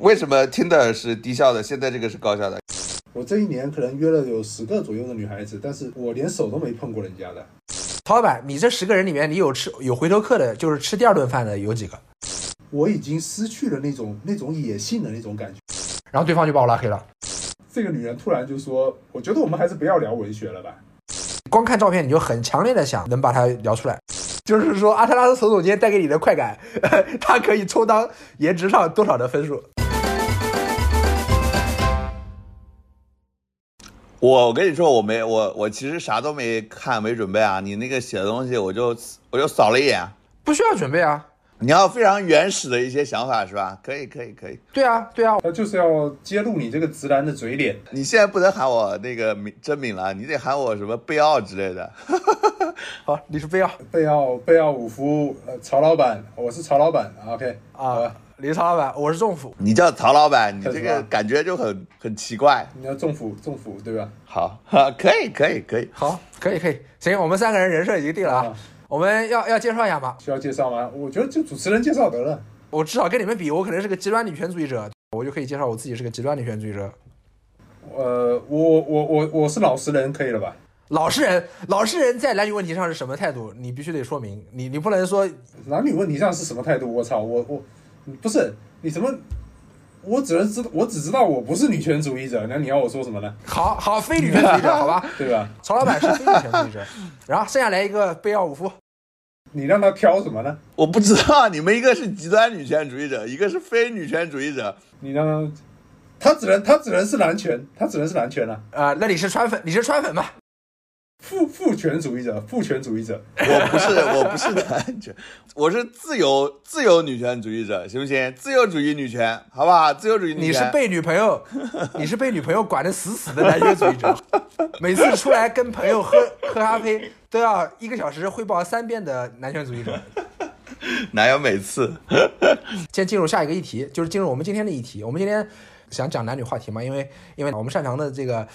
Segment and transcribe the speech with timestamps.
[0.00, 2.56] 为什么听的是低效的，现在这个是高效的？
[3.12, 7.44] 我这一年可能约了有十个左右的女孩子，但是我连手都没碰过人家的。
[8.04, 11.98] 曹老板，你这十个人里面，你有吃有回头客的，就是吃第二顿饭的有几个？
[12.70, 15.58] 我已经失去了那种那种野性的那种感觉。
[16.12, 17.04] 然后对方就把我拉黑了。
[17.72, 20.76] 这个女人突然就说：“我觉得我们还是不要聊文学了吧。”
[21.50, 23.98] 光看照片你就很强烈的想能把它聊出来，
[24.44, 26.56] 就是说阿特拉斯总总监带给你的快感，
[27.20, 29.60] 它可以充当颜值上多少的分数？
[34.20, 37.60] 我我跟你说，我没我我其实啥都没看，没准备啊。
[37.60, 38.96] 你那个写的东西，我就
[39.30, 40.04] 我就扫了一眼。
[40.42, 41.24] 不需要准备啊。
[41.60, 43.78] 你要非常原始的一些想法是吧？
[43.82, 44.58] 可以可以可以。
[44.72, 47.76] 对啊对啊，他就是要揭露你这个直男的嘴脸。
[47.90, 51.92] 你现在不能喊我那个名真名了，你得喊我什么贝奥之类的。
[53.04, 59.52] 好，你是贝奥，贝奥贝奥武夫，呃，曹老板，我是曹老板，OK 啊，你是曹老板，我是政府。
[59.58, 62.64] 你叫曹老板，你 这个感觉就很很奇怪。
[62.78, 64.08] 你要政府政府对吧？
[64.24, 64.60] 好，
[64.96, 68.56] 可以可以可以，好，可以可以，行，我们三个人人设已经定了啊。
[68.86, 70.16] 我们要要介绍一下吗？
[70.20, 70.88] 需要介绍吗？
[70.94, 72.40] 我觉得就主持人介绍得了。
[72.70, 76.92] 我至少跟你们比，我可能是个极端女权主义者，我就可以介绍我自己是个极端女权主义者。
[77.92, 80.54] 呃，我我我我是老实人，可以了吧？
[80.90, 83.52] 老实人，老实人在男女问题上是什么态度？
[83.56, 85.28] 你必须得说明，你你不能说
[85.66, 86.94] 男女问题上是什么态度？
[86.94, 87.62] 我操，我我
[88.16, 89.12] 不是你什么？
[90.02, 92.46] 我只能知道，我只知道我不是女权主义者。
[92.48, 93.34] 那你要我说什么呢？
[93.44, 95.04] 好好，非女权主义者， 好吧？
[95.18, 95.48] 对吧？
[95.60, 96.86] 曹老板是非女权主义者，
[97.26, 98.70] 然后剩下来一个贝奥武夫。
[99.52, 100.56] 你让他挑什么呢？
[100.76, 104.76] 我不知道，你们一个是极端女权主义者，一个是非女权主义者。
[105.00, 105.52] 你让
[106.20, 108.60] 他，他只能他只能是男权，他只能是男权了。
[108.70, 110.34] 啊，那你是川粉，你是川粉吧？
[111.18, 113.22] 父父权主义者，父权主义者。
[113.38, 115.14] 我不是，我不是男权，
[115.54, 118.32] 我是自由自由女权主义者，行不行？
[118.34, 119.92] 自由主义女权，好不好？
[119.92, 120.48] 自由主义女权。
[120.48, 121.44] 你是被女朋友，
[121.98, 124.16] 你是被女朋友管的死死的男权主义者，
[124.80, 127.10] 每次出来跟朋友喝喝咖啡。
[127.30, 130.00] 都要一个小时汇报三遍的男权主义者，
[131.12, 131.92] 哪有每次？
[132.90, 135.04] 先进入下一个议题，就是进入我们今天的议题。
[135.04, 135.46] 我们今天
[135.90, 138.48] 想讲男女话题嘛，因为因为我们擅长的这个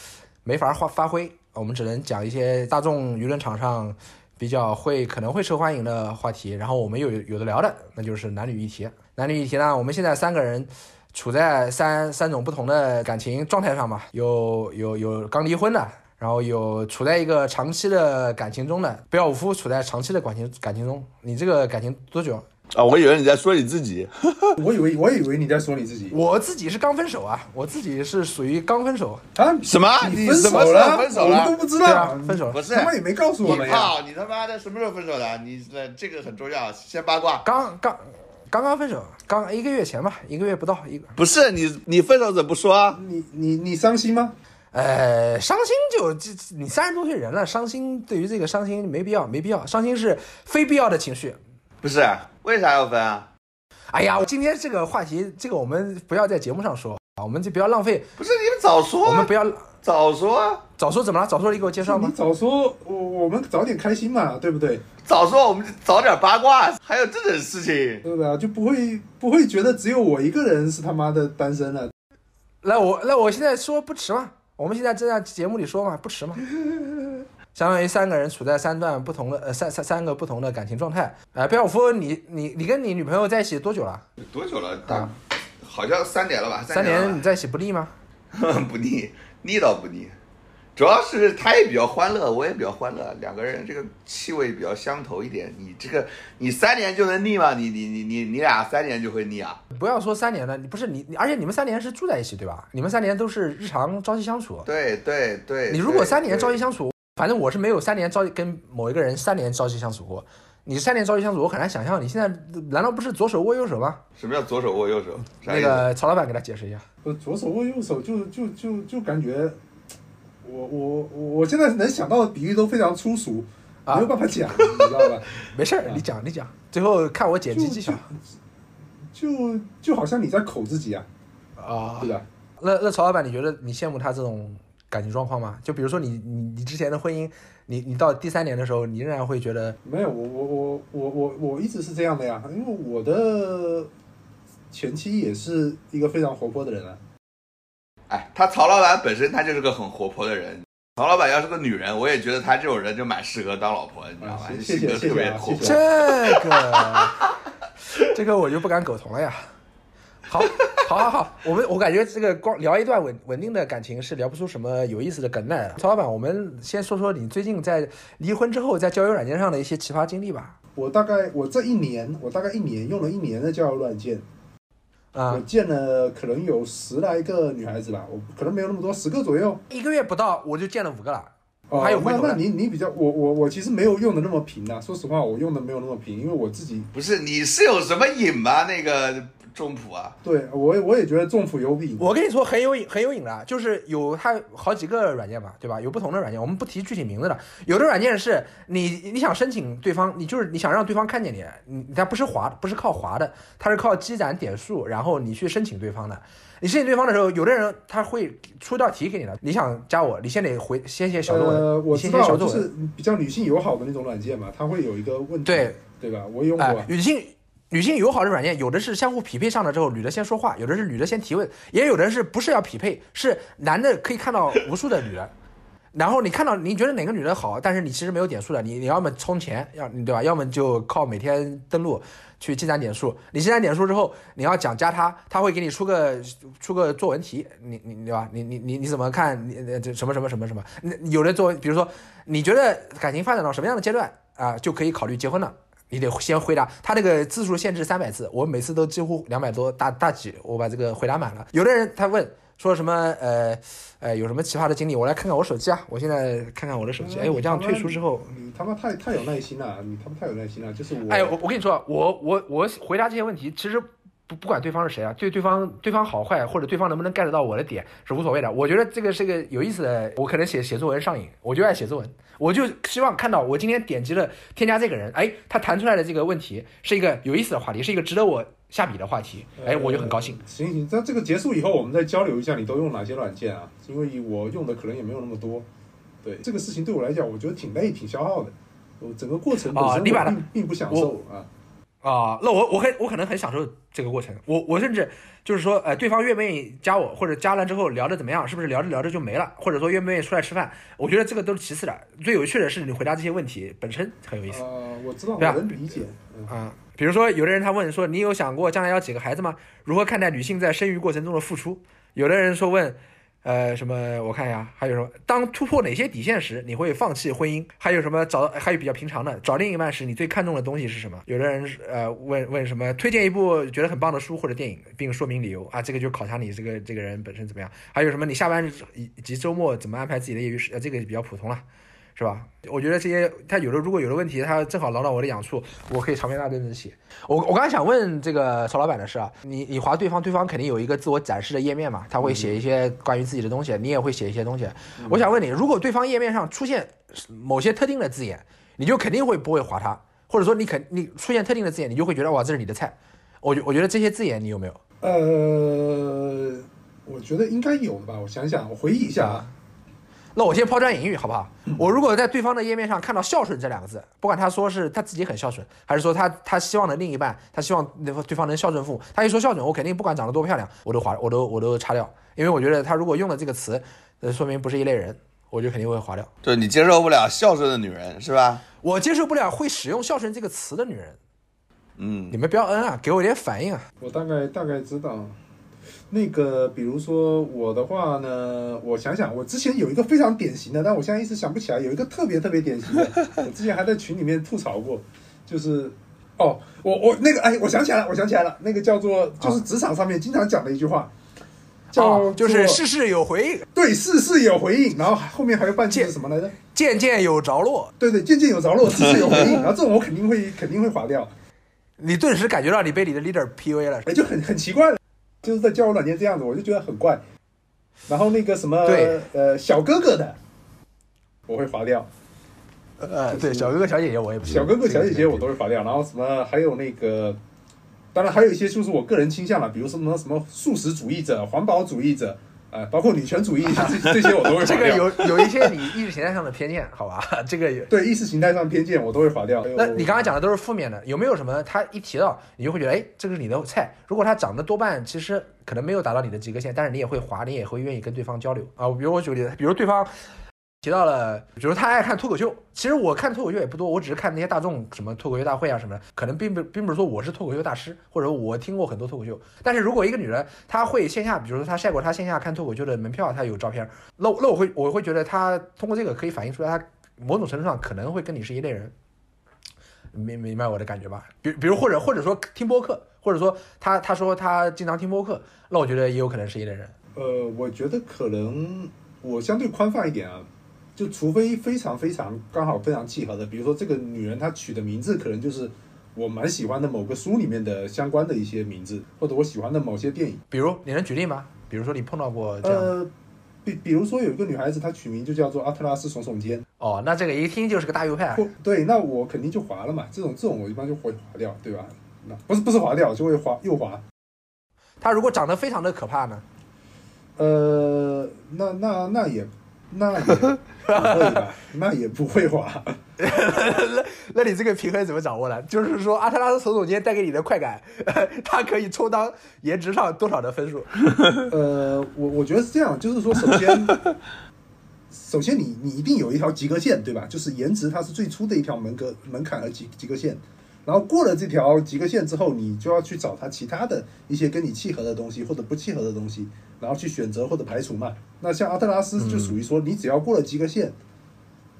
[0.44, 3.96] 没法发发挥，我们只能讲一些大众舆论场上
[4.38, 6.52] 比较会可能会受欢迎的话题。
[6.54, 8.90] 然后我们有有的聊的，那就是男女议题。
[9.16, 10.68] 男女议题呢，我们现在三个人
[11.14, 15.88] 处在三三种不同的感情状态上嘛，有有有刚离婚的。
[16.18, 21.06] 然后有处在一个长期的感情中的，不要夫处在长期的感情感情中。
[21.20, 22.42] 你这个感情多久
[22.76, 22.84] 啊？
[22.84, 24.08] 我以为你在说你自己，
[24.64, 26.10] 我以为我以为你在说你自己。
[26.12, 29.56] 我自己是刚分手啊，我自己是属于刚分手啊。
[29.62, 29.90] 什么？
[30.10, 30.98] 你分手了？
[30.98, 31.40] 分手了？
[31.40, 32.18] 我们都不知道。
[32.28, 32.54] 分手了？
[32.54, 34.02] 不是，他妈也没告诉我们呀。
[34.06, 35.38] 你他妈的什么时候分手的？
[35.40, 37.42] 你这这个很重要，先八卦。
[37.46, 37.98] 刚刚
[38.50, 41.08] 刚刚分手，刚一个月前吧，一个月不到一个。
[41.16, 42.98] 不是你你分手怎么不说啊？
[43.08, 44.34] 你你你伤心吗？
[44.72, 51.36] 呃，伤心就这，你三十多岁人了，伤心对于这个伤心没必要，没必要，伤心是非必要的情绪。
[51.80, 52.04] 不是，
[52.44, 53.30] 为啥要分啊？
[53.92, 58.04] 哎呀，我今天这个话题，这个我们不要在节目上说啊，我们就不要浪费。
[58.18, 59.46] 不是你们早说，我们不要
[59.82, 61.28] 早说，早说怎么了？
[61.28, 62.08] 早说你给我介绍吗？
[62.10, 64.80] 你早说，我我们早点开心嘛，对不对？
[65.06, 68.38] 早说我们就早点八卦，还有这种事情，对不对？
[68.38, 71.90] 就不会不会觉得只有我一个人是他妈的单身了。
[72.64, 74.32] 来我那我现在说不迟嘛？
[74.56, 76.36] 我们现在正在节目里说嘛，不迟嘛。
[77.54, 81.16] 相当于三个人处在三段不同的呃三三三个不同的感情状态。
[81.34, 84.02] 哎，贝尔夫，你你你跟你女朋友在一起多久了？
[84.32, 84.70] 多久了？
[84.88, 85.08] 啊，
[85.64, 86.64] 好像三年了吧？
[86.64, 87.88] 三年你在一起不腻吗？
[88.32, 89.12] 不腻，
[89.44, 90.10] 腻倒不腻。
[90.76, 95.54] 主要是他也比较欢乐，我也比较欢乐，两个人这个气味比较相投一点。
[95.60, 96.08] 你这个
[96.40, 97.54] 你三年就能腻吗？
[97.54, 99.62] 你你你你你俩三年就会腻啊？
[99.80, 102.68] 不要说三年了，你不是你，而且你们三年是住在一起对吧？
[102.72, 104.60] 你们三年都是日常朝夕相处。
[104.66, 105.72] 对对对。
[105.72, 110.26] 你如果三年朝夕相处，反正我是没有三年朝跟某一个人三年朝夕相处过。
[110.66, 112.28] 你三年朝夕相处，我很难想象你现在
[112.70, 113.98] 难道不是左手握右手吗？
[114.16, 115.20] 什么叫左手握右手？
[115.46, 116.80] 那个曹老板给他解释一下。
[117.04, 119.52] 呃，左手握右手就就就就感觉。
[120.46, 123.44] 我我我现在能想到的比喻都非常粗俗，
[123.86, 125.22] 没有办法讲，你知道吧？
[125.58, 127.94] 没事儿，你讲你讲，最后看我剪辑技巧。
[129.14, 129.30] 就
[129.82, 131.06] 就好像你在口自己啊，
[131.56, 132.26] 啊，对的。
[132.62, 134.54] 那那曹老板，你觉得你羡慕他这种
[134.94, 135.58] 感情状况吗？
[135.64, 137.28] 就比如说你你你之前的婚姻，
[137.66, 140.08] 你你到第三年的时候，你仍然会觉得没有？
[140.08, 143.84] 我我我我我我一直是这样的呀，因为我的
[144.70, 146.96] 前妻也是一个非常活泼的人啊。
[148.10, 150.62] 哎，他曹老板本身他就是个很活泼的人。
[150.96, 154.52] 曹老板要是个女人，我也觉得他这种人就蛮适合当老婆，你知道吧？
[154.62, 155.66] 性格特别活泼。
[155.66, 155.74] 这
[156.40, 157.10] 个，
[158.16, 159.34] 这个我就不敢苟同了呀。
[160.34, 160.42] 好，
[160.90, 165.76] 好，好，好，我们我感觉这个光聊一段稳稳定的感情是聊不出什么有意思的梗来的。
[165.78, 167.88] 曹老板，我们先说说你最近在
[168.18, 170.60] 离婚之后在交友软件上的一些奇葩经历吧。
[170.74, 174.20] 我大概我这一年，我大概一年用了一年的交友软件，
[175.12, 179.56] 啊我，见了可能有十来个女孩子吧，我可能没有那么多，十个左右。
[179.70, 181.24] 一个月不到我就见了五个了。
[181.70, 188.64] 哦，还有回头的那那你你比较我我我其实没有用的那么频啊，说实话，我用的没有那么频，因为我自己不是你是有什么瘾吗？
[188.66, 189.24] 那个
[189.54, 191.98] 中普啊，对我也我也觉得中普有瘾。
[192.00, 195.80] 我跟你说很有瘾，很有瘾的，就是有它好几个软件嘛，对吧？
[195.80, 197.38] 有不同的软件，我们不提具体名字的。
[197.66, 206.20] 有的软件是你你想申请对方，你就是你想让对方看见你，你它不是滑，不是靠滑的，它是靠积攒点数，然后你去申请对方的。
[206.60, 212.62] 你申请对方的时候，有的人他会出道题给你的，你想加我，你先得回先写小作文，呃，我知道，就先写小作文。
[212.62, 216.26] 是比较女性友好的那种软件嘛，它会有一个问题，对对吧？
[216.34, 217.22] 我用过哎、，女性
[217.74, 225.28] 女性友好的软件，有的是相互匹配上了之后，女的先说话，有的是女的先提问，也有的是不是要匹配，是男的可以看到无数的女的，
[225.92, 230.22] 然后你看到你觉得哪个女的好，但是你其实没有点数的，你你要么充钱，要对吧？
[230.22, 232.00] 要么就靠每天登录
[232.40, 233.18] 去积攒点数。
[233.32, 236.22] 你积攒点数之后，你要讲加他，他会给你出个
[236.60, 238.30] 出个作文题，你你对吧？
[238.32, 239.50] 你你你你怎么看？
[239.50, 240.64] 你这什么什么什么什么？
[240.84, 241.88] 你有的作文，比如说
[242.26, 245.52] 你觉得感情发展到什么样的阶段啊，就可以考虑结婚了。
[245.90, 251.48] 你得先回答，他这个字数限制三百字，我每次都几乎两百多大大几，我把这个回答满了。
[251.52, 252.28] 有的人他问
[252.58, 253.58] 说什么呃
[254.00, 263.80] 呃有什么奇葩的经历，我来看看我手机啊，我现在看看我的手机，哎，我这样退出之后，你他妈太太有耐心了，你他妈太有耐心了，就是我，哎，我我跟你说，我我我回答这些问题，其实
[264.26, 268.52] 不不管对方是谁啊，对对方对方好坏或者对方能不能 get 到我的点是无所谓的。
[268.52, 280.36] 我觉得这个是个有意思的，我可能写写作文上瘾，我就爱写作文，我就希望看到我今天点击了添加这个人，哎，他弹出来的这个问题是一个有意思的话题，是一个值得我下笔的话题，哎，我就很高兴。
[280.36, 283.70] 呃行行，那这个结束以后，我们再交流一下，你都用哪些软件啊？
[283.88, 285.62] 因为我用的可能也没有那么多。
[286.24, 288.52] 对这个事情对我来讲，我觉得挺累、挺消耗的。
[289.00, 291.46] 我整个过程本身啊你把它并不享受啊。
[292.04, 295.10] 啊，那我我很我可能很享受这个过程，我我甚至
[295.44, 306.02] 就是说，呃，对方愿不愿意加我，或者加了之后聊的怎么样，是不是聊着聊着就没了，或者说愿不愿意出来吃饭，我觉得这个都是其次的，最有趣的是你回答这些问题本身很有意思呃，我知道，我对啊能理解。
[306.38, 306.74] 嗯，啊。
[306.96, 309.56] 比如说，有的人他问说，你有想过将来要几个孩子吗？
[309.84, 311.82] 如何看待女性在生育过程中的付出？
[312.14, 312.96] 有的人说问，
[313.44, 314.24] 呃，什么？
[314.24, 315.10] 我看一下，还有什么？
[315.26, 317.66] 当突破哪些底线时，你会放弃婚姻？
[317.78, 318.48] 还有什么找？
[318.48, 321.22] 还有比较平常的，找另一半时，你最看重的东西是什么？
[321.26, 322.94] 有的人呃问问什么？
[322.94, 327.70] 推荐一部觉得很棒的书或者电影，并说明理由啊，这个就考察你这个这个人本身怎么样。
[327.92, 328.26] 还有什么？
[328.26, 330.72] 你下班以及周末怎么安排自己的业余时？
[330.72, 331.62] 呃，这个比较普通了。
[332.16, 332.46] 是吧？
[332.70, 336.94] 我觉得这些他有的如果有的问题，他正好挠到我的痒处，我可以长篇大论的写。
[337.28, 344.68] 我我刚才想问这个曹老板的是啊，你你划对方，对方肯定有一个自我展示的页面嘛，他会写一些关于自己的东西，你也会写一些东西。
[345.10, 346.88] 我想问你，如果对方页面上出现
[347.28, 348.40] 某些特定的字眼，
[348.76, 352.96] 你就肯定会不会划他，或者说你肯你出现特定的字眼，你就会觉得哇这是你的菜。
[353.42, 354.82] 我觉我觉得这些字眼你有没有？
[355.02, 356.54] 呃，
[357.06, 358.18] 我觉得应该有的吧。
[358.18, 359.46] 我想想，我回忆一下啊。
[360.36, 361.48] 那我先抛砖引玉，好不好？
[361.78, 373.82] 我如果在对方的页面上看到“孝顺”这两个字，不管他说是他自己很孝顺，还是说他他希望的另一半，他希望那对方能孝顺父母，他一说孝顺，我肯定不管长得多漂亮，我都划，我都我都擦掉，因为我觉得他如果用了这个词，
[374.22, 375.16] 呃，说明不是一类人，
[375.50, 376.28] 我就肯定会划掉。
[376.42, 378.60] 就是你接受不了孝顺的女人是吧？
[378.82, 381.16] 我接受不了会使用“孝顺”这个词的女人，
[381.98, 383.80] 嗯你，们不要嗯啊，给我一点反应啊。
[384.00, 385.24] 我大概大概知道，
[386.14, 395.02] 那个比如说我的话呢，我想想，我之前有一个非常典型的，但我现在一时想不起来，有一个特别特别典型的， 我之前还在群里面吐槽过，
[395.46, 395.92] 就是。
[396.36, 401.08] 哦，我我那个哎，我想起来了，我想起来了，那个叫做就是职场上面经常讲的一句话，
[401.92, 406.50] 叫哦，就是事事有回应，对事事有回应，然后后面还有半句是什么来着？
[406.74, 411.30] 件件有着落，对对，件件有着落，事事有回应， 然后这种我肯定会肯定会划掉，
[411.98, 414.02] 你顿时感觉到你被你的 leader PUA 了。
[414.08, 414.98] 哎，就很很奇怪了，
[415.44, 417.20] 就是在交友软件这样子，我就觉得很怪。
[418.08, 420.34] 然后那个什么，对呃，小哥哥的，
[421.46, 422.04] 我会划掉，
[422.98, 425.84] 呃，对，小哥哥小姐姐我也不行小哥哥小姐姐我都会划掉。
[425.84, 427.36] 然后什么还有那个，
[428.14, 432.38] 当然还有一些就是我个人倾向了，比如什么什么素食主义者、环保主义者，
[432.74, 433.66] 呃，包括女权主义
[434.02, 434.66] 这这些我都会。
[434.74, 437.22] 这个有有一些你意识形态上的偏见，好吧？
[437.46, 437.86] 这个有。
[437.94, 439.64] 对意识形态上偏见我都会划掉。
[439.78, 443.92] 那你刚刚讲的都是负面的，有没有什么他一提到你就会觉得，哎，这个是你的菜？
[444.08, 448.90] 如果他长得多半其实可能没有达到你的及格线，但是你也会划，你也会愿意跟对方交流啊。
[448.90, 450.06] 比如我举个例子，比如对方
[450.84, 452.54] 提到了，比如他爱看脱口秀。
[452.74, 459.40] 其实我看脱口秀也不多，我只是看那些大众什么脱口秀大会啊什么的，可能并不并不是说我是脱口秀大师，或者我听过很多脱口秀。
[459.64, 466.86] 但是如果一个女人她会线下，比如说她晒过她线下看脱口秀的门票，她有照片，那那我会我会觉得她通过这个可以反映出来，她
[467.16, 468.92] 某种程度上可能会跟你是一类人。
[470.12, 471.24] 明明白我的感觉吧？
[471.42, 476.90] 比比如或者或者说听播客，或者说她她说她经常听播客，那我觉得也有可能是一类人。
[477.16, 478.90] 呃，我觉得可能
[479.22, 480.42] 我相对宽泛一点啊，
[480.96, 485.70] 就除非非常非常刚好非常契合的，比如说这个女人她取的名字可能就是
[486.16, 490.40] 我蛮喜欢的某个书里面的相关的一些名字，或者我喜欢的某些电影。
[490.50, 491.46] 比如你能举例吗？
[491.68, 492.80] 比如说你碰到过这样？
[492.80, 493.08] 呃，
[493.64, 496.64] 比比如说有一个女孩子，她取名就叫做阿特拉斯耸耸肩。
[496.78, 498.38] 哦，那这个一听就是个大右派。
[498.62, 500.06] 对，那我肯定就划了嘛。
[500.12, 501.86] 这种这种我一般就会划掉，对吧？
[502.28, 504.00] 那不是不是划掉，就会划右划。
[505.02, 506.42] 他如果长得非常的可怕呢？
[507.38, 509.46] 呃，那那那也
[509.96, 511.54] 那也不会吧？
[511.74, 512.84] 那也不会滑。
[513.18, 514.04] 那
[514.36, 515.62] 那你这个平衡怎么掌握的？
[515.64, 517.82] 就是说阿特拉斯手总监带给你的快感，
[518.44, 520.84] 他可以充当颜值上多少的分数？
[521.52, 523.88] 呃，我我觉得是这样，就是说首先。
[525.12, 527.26] 首先，你你一定有一条及格线，对吧？
[527.28, 530.38] 就是颜值它是最初的一条门格门槛和及及格线，
[530.86, 536.48] 然后过了这条及格线之后，你就要去找它其他的一些跟你契合的东西或者不契合的东西，
[536.80, 538.16] 然后去选择或者排除嘛。
[538.42, 540.92] 那像阿特拉斯就属于说，你只要过了及格线，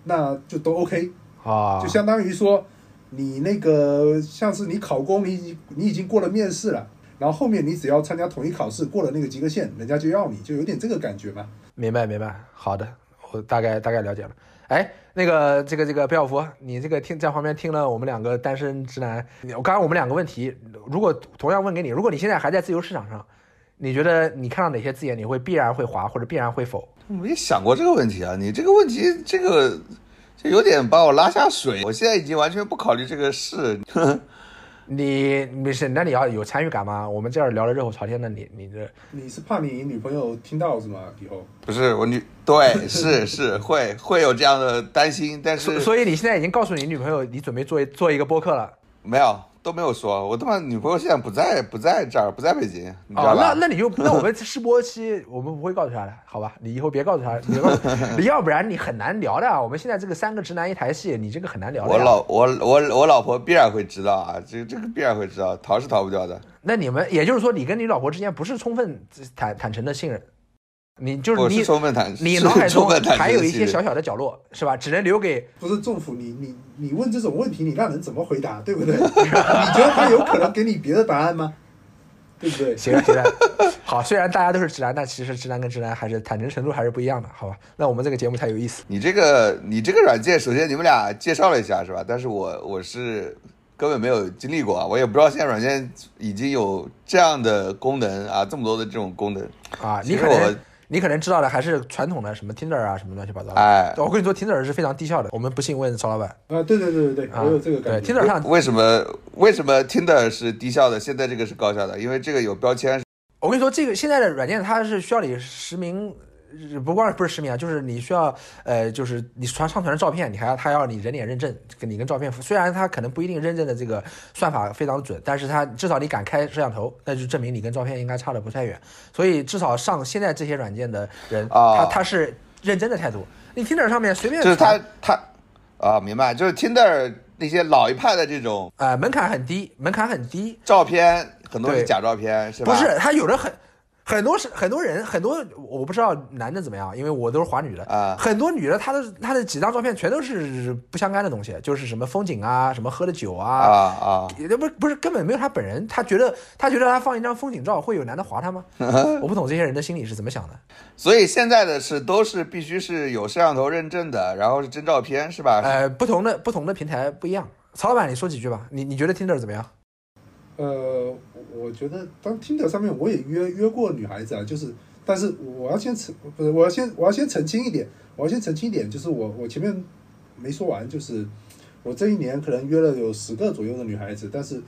[0.06, 1.12] 那就都 OK
[1.44, 2.66] 啊，就相当于说
[3.10, 6.88] 你那个像是你考公，你你已经过了面试了，
[7.20, 11.48] 然后后面你只要参加统一考试过了那个及格线，人家就要你，就有点这个感觉嘛。
[11.76, 12.88] 明白明白，好的。
[13.32, 14.32] 我大概大概了解了，
[14.68, 19.24] 哎，那个这个这个贝奥夫，你这个听在旁边听了我们两个单身直男，
[19.56, 20.56] 我刚刚我们两个问题，
[20.88, 23.24] 如果同样问给你，如果你现在还在自由市场上，
[23.78, 26.88] 你觉得你看到哪些字眼你会必然会划或者必然会否？
[27.08, 29.80] 没想过这个问题啊，你这个问题这个
[30.36, 33.80] 就有点把我拉下水，我现在已经完全不考虑这个事。
[34.86, 37.08] 你没事，那你要有参与感吗？
[37.10, 41.00] 我们这儿聊的热火朝天的，你你这你是怕你女朋友听到是吗？
[41.22, 48.72] 以后不是我女对是是会会有这样的担心，但是所以你现在已经告诉你女朋友你准备做做一个播客了？
[49.02, 49.40] 没有。
[49.64, 53.54] 都没有说，我他妈女朋友现在不在，不在这儿，不在北京，你知道吧？
[53.56, 56.54] 那那你就那我们试播期我们不会告诉他的，好吧？
[56.60, 57.40] 你以后别告诉他，
[58.18, 59.48] 你要 不然你很难聊的。
[59.62, 61.92] 我们现在这个三个直男一台戏，你这个很难聊的。
[61.94, 66.40] 我老我我我老婆必然会知道啊，这这个必然会知道，逃是逃不掉的。
[66.62, 69.02] 那你们也就是说，你跟你老婆之间不是充分
[69.34, 70.22] 坦坦诚的信任。
[71.00, 71.64] 你就是你，
[72.20, 74.78] 你脑海中还有一些小小的角落，是吧？
[74.78, 76.14] 只能留给不是政府。
[76.14, 78.96] 你你你问这种问题，你让人怎么回答，对不对？
[79.02, 81.52] 你觉得他有可能给你别的答案吗？
[82.40, 82.78] 对不对？
[82.78, 83.24] 行了行了，
[83.84, 84.04] 好。
[84.04, 87.58] 虽然大家都是直男，但其实直男跟直男还是坦诚程度还是不一样的，好吧？
[87.76, 88.84] 那我们这个节目才有意思。
[88.88, 92.06] 你这个你这个软件，首先你们俩介绍了一下，是吧？
[92.08, 93.36] 但是我我是
[93.76, 99.44] 根本没有经历过啊，我也不知道现在软件已经有这样的功能啊，这么多的这种功能
[99.82, 100.00] 啊。
[100.06, 100.56] 你可能。
[100.88, 103.56] 你可能知道的还是传统的什么 Tinder 啊，什么乱七八糟的。
[103.56, 105.30] 哎，我跟你说，Tinder 是非常低效的。
[105.32, 106.28] 我们不信问曹老板。
[106.48, 108.14] 啊，对对对对对，我有这个感觉。
[108.14, 111.00] Tinder 上为什么为什么 Tinder 是低效的？
[111.00, 113.02] 现在这个是高效的，因为这个有标签。
[113.40, 116.14] 我跟你说，这个现在的软件它是需要你实名。
[116.86, 122.32] 不光不是实名啊，就是你需要，呃，就是你传上传的照片，你还要他要你人脸认证，跟你跟照片。
[122.32, 128.80] 虽然他可能不一定认证的这个算法非常准，但是他至少你敢开摄像头，那就证明你跟照片应该差的不太远。
[129.12, 133.26] 所以至少上现在这些软件的人，他他是认真的态度。
[133.56, 135.20] 你 Tinder 上面随便就是他他
[135.78, 142.74] 啊，明白，就是 Tinder 那些老一派的这种，呃，门槛很低，门槛很低，照片很多是假照片，是吧？
[142.74, 143.52] 不是，他有的很。
[144.06, 148.16] 很多是很多人，很多我不知道男的怎么样，因为我都是划女的啊。
[148.20, 158.66] 很多女的，她的她的几张照片全都是不相干的东西，就是什么风景啊，什么喝的酒啊啊啊，也不不是根本没有她本人，她觉得她觉得她放一张风景照会有男的划她吗？
[159.22, 160.54] 我不懂这些人的心理是怎么想的。
[160.98, 165.62] 所以现在的是都是必须是有摄像头认证的，然后是真照片是吧？
[165.64, 167.48] 呃，不同的不同的平台不一样。
[167.74, 168.68] 曹老板，你说几句吧。
[168.70, 169.66] 你你觉得 Tinder 怎么样？
[170.58, 171.16] 呃。
[171.56, 174.74] 我觉得当听的上面我也约约过女孩子啊，就是，
[175.06, 179.84] 但是我要先澄不是，我要先我要先澄清一点，我要先澄清一点，就是我我前面
[180.38, 181.26] 没说完，就是
[181.84, 184.62] 我这一年可能约了有十个左右的女孩子，但是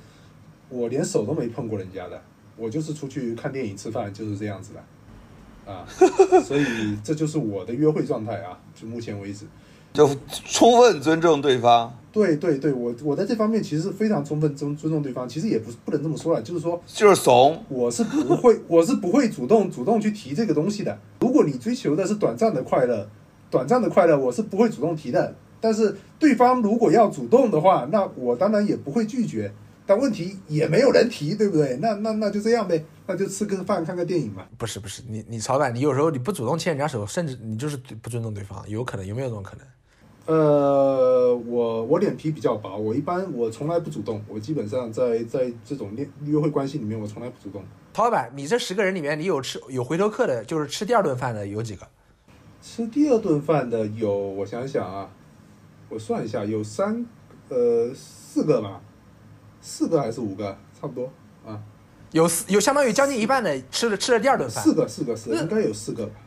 [0.70, 2.22] 我连手都没碰过人家的，
[2.58, 5.86] 我就是出去看电影吃饭就是这样子的，啊，
[6.44, 6.64] 所以
[7.04, 9.46] 这就是我的约会状态啊，就目前为止。
[9.94, 11.98] 就充分尊重对方。
[12.16, 15.28] 对对对，我我在这方面其实是非常充分尊尊重对方。
[15.28, 17.62] 其实也不不能这么说了，就是说，就是怂。
[17.68, 20.98] 我是不会，我是不会主动主动去提这个东西的。
[21.20, 23.06] 如果你追求的是短暂的快乐，
[23.52, 29.52] 短暂的快乐我是不会主动提的，但是对方如果要主动的话，那我当然也不会拒绝。
[29.86, 31.78] 但问题也没有人提，对不对？
[31.82, 34.44] 那那那就这样呗，那就吃个饭看个电影嘛。
[34.58, 39.68] 不是不是，你你曹板，你有时候你不主动牵人家手，甚至你就是不尊重对方，有可能有没有这种可能？
[40.26, 47.64] 呃，我我脸皮比较薄，我一般我从来不主动，我基本上在在这种恋约会关系里面，我从来不主动。
[47.94, 51.88] 陶老板，你这十个人里面，你有吃有回头客的，就是吃第二顿饭的有几个？
[52.62, 55.10] 吃第二顿饭的有，我想想啊，
[55.90, 57.06] 我算一下，有三
[57.50, 58.82] 呃四个吧，
[59.62, 61.12] 四个还是五个，差不多
[61.46, 61.62] 啊，
[62.12, 64.64] 有四有相当于将近一半的吃了吃了第二顿饭。
[64.64, 66.25] 四个四个四个，应该有四个吧啊。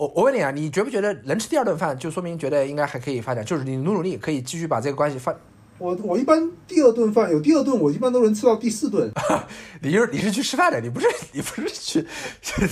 [0.00, 5.36] 我我问你啊，你觉不觉得能吃第二顿饭，就说明觉得应该还可以发展，就是你努努力可以继续把这个关系发。
[5.76, 9.10] 我我一般第二顿饭有第二顿，我一般都能吃到第四顿。
[9.82, 12.06] 你就是你是去吃饭的，你不是你不是去，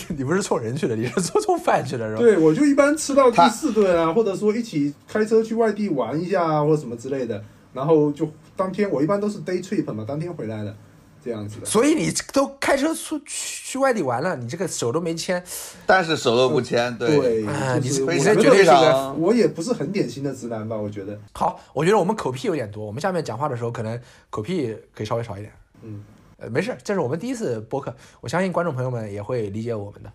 [0.17, 2.23] 你不是送人去的，你是凑凑饭去的，是吧？
[2.23, 7.45] 对，我就一般吃到第四顿啊，或者说一起开车去外地玩一下啊，或者什么之类的，
[7.75, 10.75] 然后就当天我一般都是 day trip 嘛，当天回来的。
[11.23, 15.43] 这样子的，所以你都开车出去去外地玩了，你这个手都没牵，
[15.87, 20.77] 但是手都不牵，对，啊你我这绝对是个，我也不是很典型的直男吧？
[20.77, 21.19] 我觉得。
[21.33, 25.53] 好，我觉得我们口癖有点多，我们下面讲话的时候可能口癖可以稍微少一点。
[25.83, 26.05] 嗯，
[26.39, 30.13] 呃，没事，这是我们第一次播客，我相信观众朋友们也会理解我们的。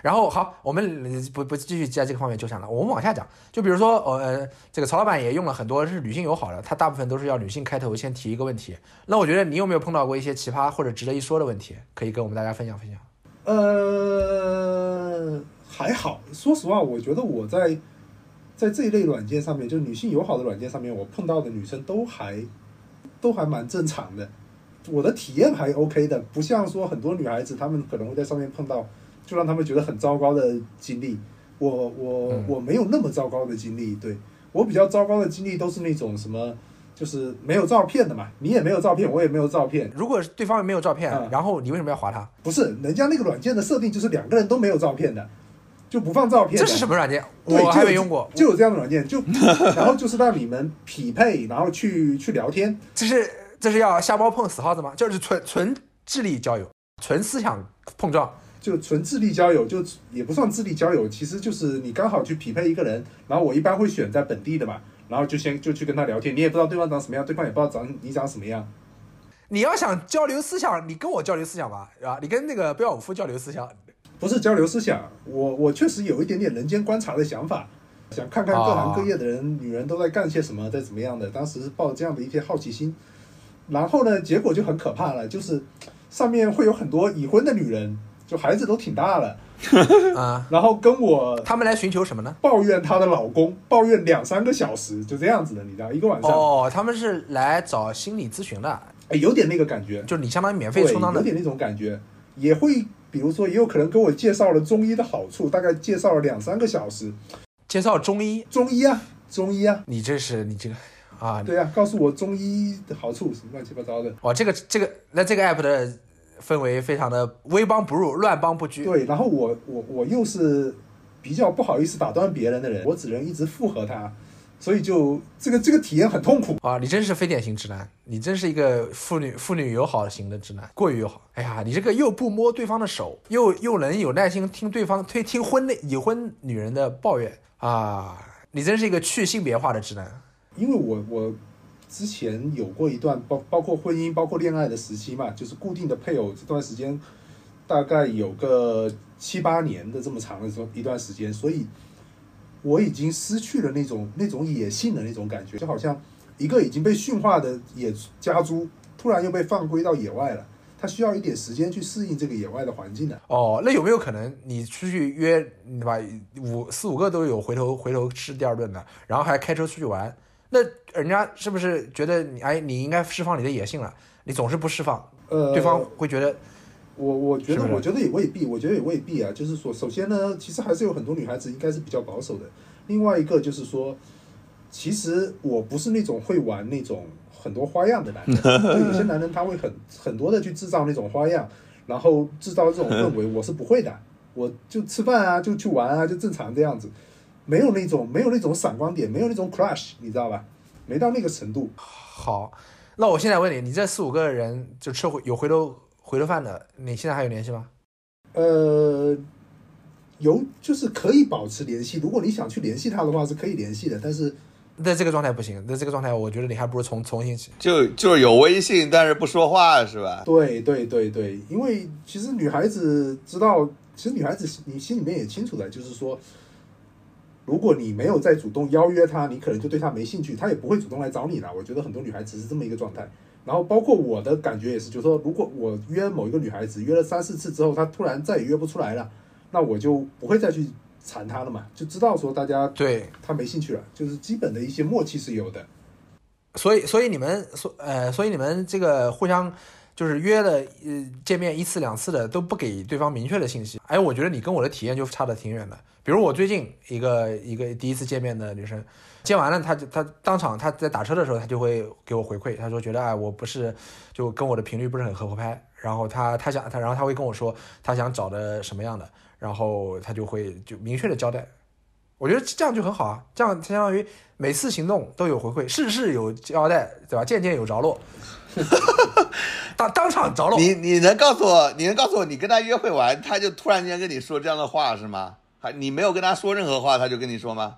[0.00, 3.24] 然后好，我们不不继续在这个方面纠缠了，我们往下讲。
[3.52, 8.76] 就比如说，呃，这个曹老板也用了很多是女性友好的，他大部分都是要女性开头先提一个问题。
[9.06, 12.98] 那我觉得你有没有碰到过一些奇葩或者值得一说的问题，可以跟我们大家分享分享？
[13.44, 17.78] 呃，还好，说实话，我觉得我在
[18.56, 22.44] 在这一类软件上面，就是女性友好的软件上面，我碰到的女生都还
[23.20, 24.28] 都还蛮正常的，
[24.90, 28.84] 我的体验还 OK 的，不像说很多女孩子她们可能会在上面碰到。
[29.24, 31.18] 就让他们觉得很糟糕的经历，
[31.58, 34.16] 我我我没有那么糟糕的经历，对
[34.52, 36.54] 我比较糟糕的经历都是那种什么，
[36.94, 39.90] 就是没有照片的嘛，你也没有照片，我也没有照片。
[39.94, 42.28] 如果对方没有照片，然后你为什么要划他？
[42.42, 45.26] 不是，人家那个软件的设定就是两个人都没有照片的，
[45.88, 46.58] 就不放照片。
[46.60, 47.24] 这是什么软件？
[47.44, 49.22] 我还没用过，就有这样的软件，就
[49.74, 52.78] 然后就是让你们匹配，然后去去聊天。
[52.94, 54.92] 这是这是要瞎猫碰死耗子吗？
[54.96, 56.68] 就是纯纯智力交友，
[57.00, 57.64] 纯思想
[57.96, 58.30] 碰撞。
[58.62, 68.66] 就纯智力交友，就也不算智力交友，其实就是你刚好去匹配一个人，然后我一般会选在本地的嘛，然后就先就去跟他聊天，你也不知道对方长什么样，对方也不知道长你长什么样。
[69.48, 72.20] 你要想交流思想，你跟我交流思想吧，是吧？
[72.22, 73.68] 你跟那个贝尔夫交流思想，
[74.20, 77.68] 不是交流思想，我我确实有一点点人间观察的想法，
[78.12, 82.94] 想看看各行各业的人，女人都在干些什么，在怎么样的，当时是抱这样的一些好奇心，
[83.68, 85.60] 然后呢，结果就很可怕了，就是
[86.08, 87.98] 上面会有很多已婚的女人。
[88.32, 89.36] 就孩子都挺大了，
[90.16, 92.34] 啊，然后跟我他们来寻求什么呢？
[92.40, 96.30] 抱怨她的老公，抱怨两三个小时，就这样子的，你知道，一个晚上。
[96.30, 102.00] 哦，他们是来找心理咨询的，哎，有点那个感觉，就是你相当于免费充当的，有点那种感觉，
[102.36, 107.12] 也会，比如说，也有可能给我介绍了中医的好处，大概介绍了两三个小时，
[107.68, 110.74] 介绍中医，中医啊，中医啊，你这是你这个
[111.18, 114.10] 啊，对啊，告诉我中医的好处，什么乱七八糟的。
[114.22, 115.92] 哦，这个这个，那这个 app 的。
[116.44, 118.84] 氛围非常的微邦不入，乱邦不居。
[118.84, 120.74] 对，然后我我我又是
[121.20, 124.12] 比较不好意思打断别人的人，我只能一直附和他，
[124.58, 126.78] 所以就这个这个体验很痛苦啊！
[126.78, 131.22] 你真是非典型直男，你真是一个妇女妇女友好型的直男，过于友好。
[131.34, 138.18] 哎呀，你这个又不摸对方的手，又又能有耐心听对方推听婚内已婚女人的抱怨啊！
[138.50, 140.20] 你真是一个去性别化的直男，
[140.56, 141.32] 因为我我。
[141.92, 146.98] 之前有过一段包包括婚姻包括恋爱的时期嘛，就是固定的配偶这段时间，
[147.66, 151.66] 大概有个七八年的这么长的这一段时间，所以
[152.62, 156.00] 我已经失去了那种那种野性的那种感觉，就好像
[156.38, 160.46] 一个已经被驯化的野家猪，突然又被放归到野外了，
[160.80, 163.20] 它需要一点时间去适应这个野外的环境的。
[163.28, 165.98] 哦，那有没有可能你出去约对吧，
[166.40, 170.16] 五四五个都有回头回头吃第二顿的，然后还开车出去玩？
[170.54, 170.60] 那
[171.00, 173.92] 人家是不是觉得你哎，你应该释放你的野性了？
[174.24, 176.36] 你总是不释放，呃，对方会觉得，
[176.96, 179.32] 我我觉得我觉得也未必，我觉得也未必啊。
[179.32, 182.44] 就是说，首先呢，其实还是有很多女孩子应该是比较保守的。
[182.88, 183.96] 另外一个就是说，
[184.70, 188.36] 其实我不是那种会玩那种很多花样的男人。
[188.86, 191.48] 有些男人他会很很多的去制造那种花样，
[191.86, 193.98] 然后制造这种氛围，我是不会的。
[194.34, 196.88] 我就吃饭啊，就去玩啊，就正常这样子。
[197.52, 200.42] 没有那种没有那种闪光点，没有那种 crush，你知道吧？
[200.86, 201.68] 没到那个程度。
[201.76, 202.50] 好，
[202.96, 207.66] 那我现在问你，你这四五个人就吃回有回头回头饭的，你现在还有联系吗？
[208.32, 209.14] 呃，
[210.16, 211.98] 有就是可以保持联系。
[211.98, 214.00] 如果你想去联系他的话，是可以联系的。
[214.02, 214.34] 但是
[214.82, 217.52] 在这个状态不行，那这个状态我觉得你还不如重重新起。
[217.58, 220.22] 就就是有微信，但是不说话是吧？
[220.24, 226.18] 对对对对，因为其实女孩子知道，其实女孩子你心里面也清楚的，就是说，
[227.44, 231.52] 如果你没有再主动邀约他，你可能就对他没兴趣，他也不会主动来找你了。
[231.54, 233.08] 我觉得很多女孩子是这么一个状态。
[233.44, 239.10] 然后包括我的感觉也是，就是说，如果我约某一个女孩子约了三四次之后，她突然再也约不出来了，
[239.50, 240.64] 那我就不会再去
[241.04, 245.66] 缠她了嘛，就知道说大家对，她没兴趣了，就是基本的一些默契是有的。
[246.54, 249.52] 所以所以你们所呃，所以你们这个互相
[249.94, 250.52] 就是约了
[250.84, 253.80] 呃见面一次两次的都不给对方明确的信息。
[253.86, 255.78] 哎，我觉得你跟我的体验就差得挺远的。
[256.04, 258.84] 比如我最近一个一个第一次见面的女生，
[259.22, 263.72] 见完了，她就她当场她在打车的时候，她就会给我回馈，她说觉得哎我不是
[264.12, 271.46] 就跟我的频率不是很合合拍，然后她她想她然后她会跟我说她想找的什么样的，然后她就会就明确的交代。
[272.18, 274.04] 我觉得这样就很好啊，这样相当于
[274.36, 277.24] 每次行动都有回馈，事事有交代，对吧？
[277.24, 278.00] 件件有着落，
[279.76, 280.56] 当当场着了。
[280.56, 285.36] 你你能告诉我，你能告诉我，你跟他约会完，他就突然间跟你说这样的话是吗？
[285.60, 287.76] 还你没有跟他说任何话，他就跟你说吗？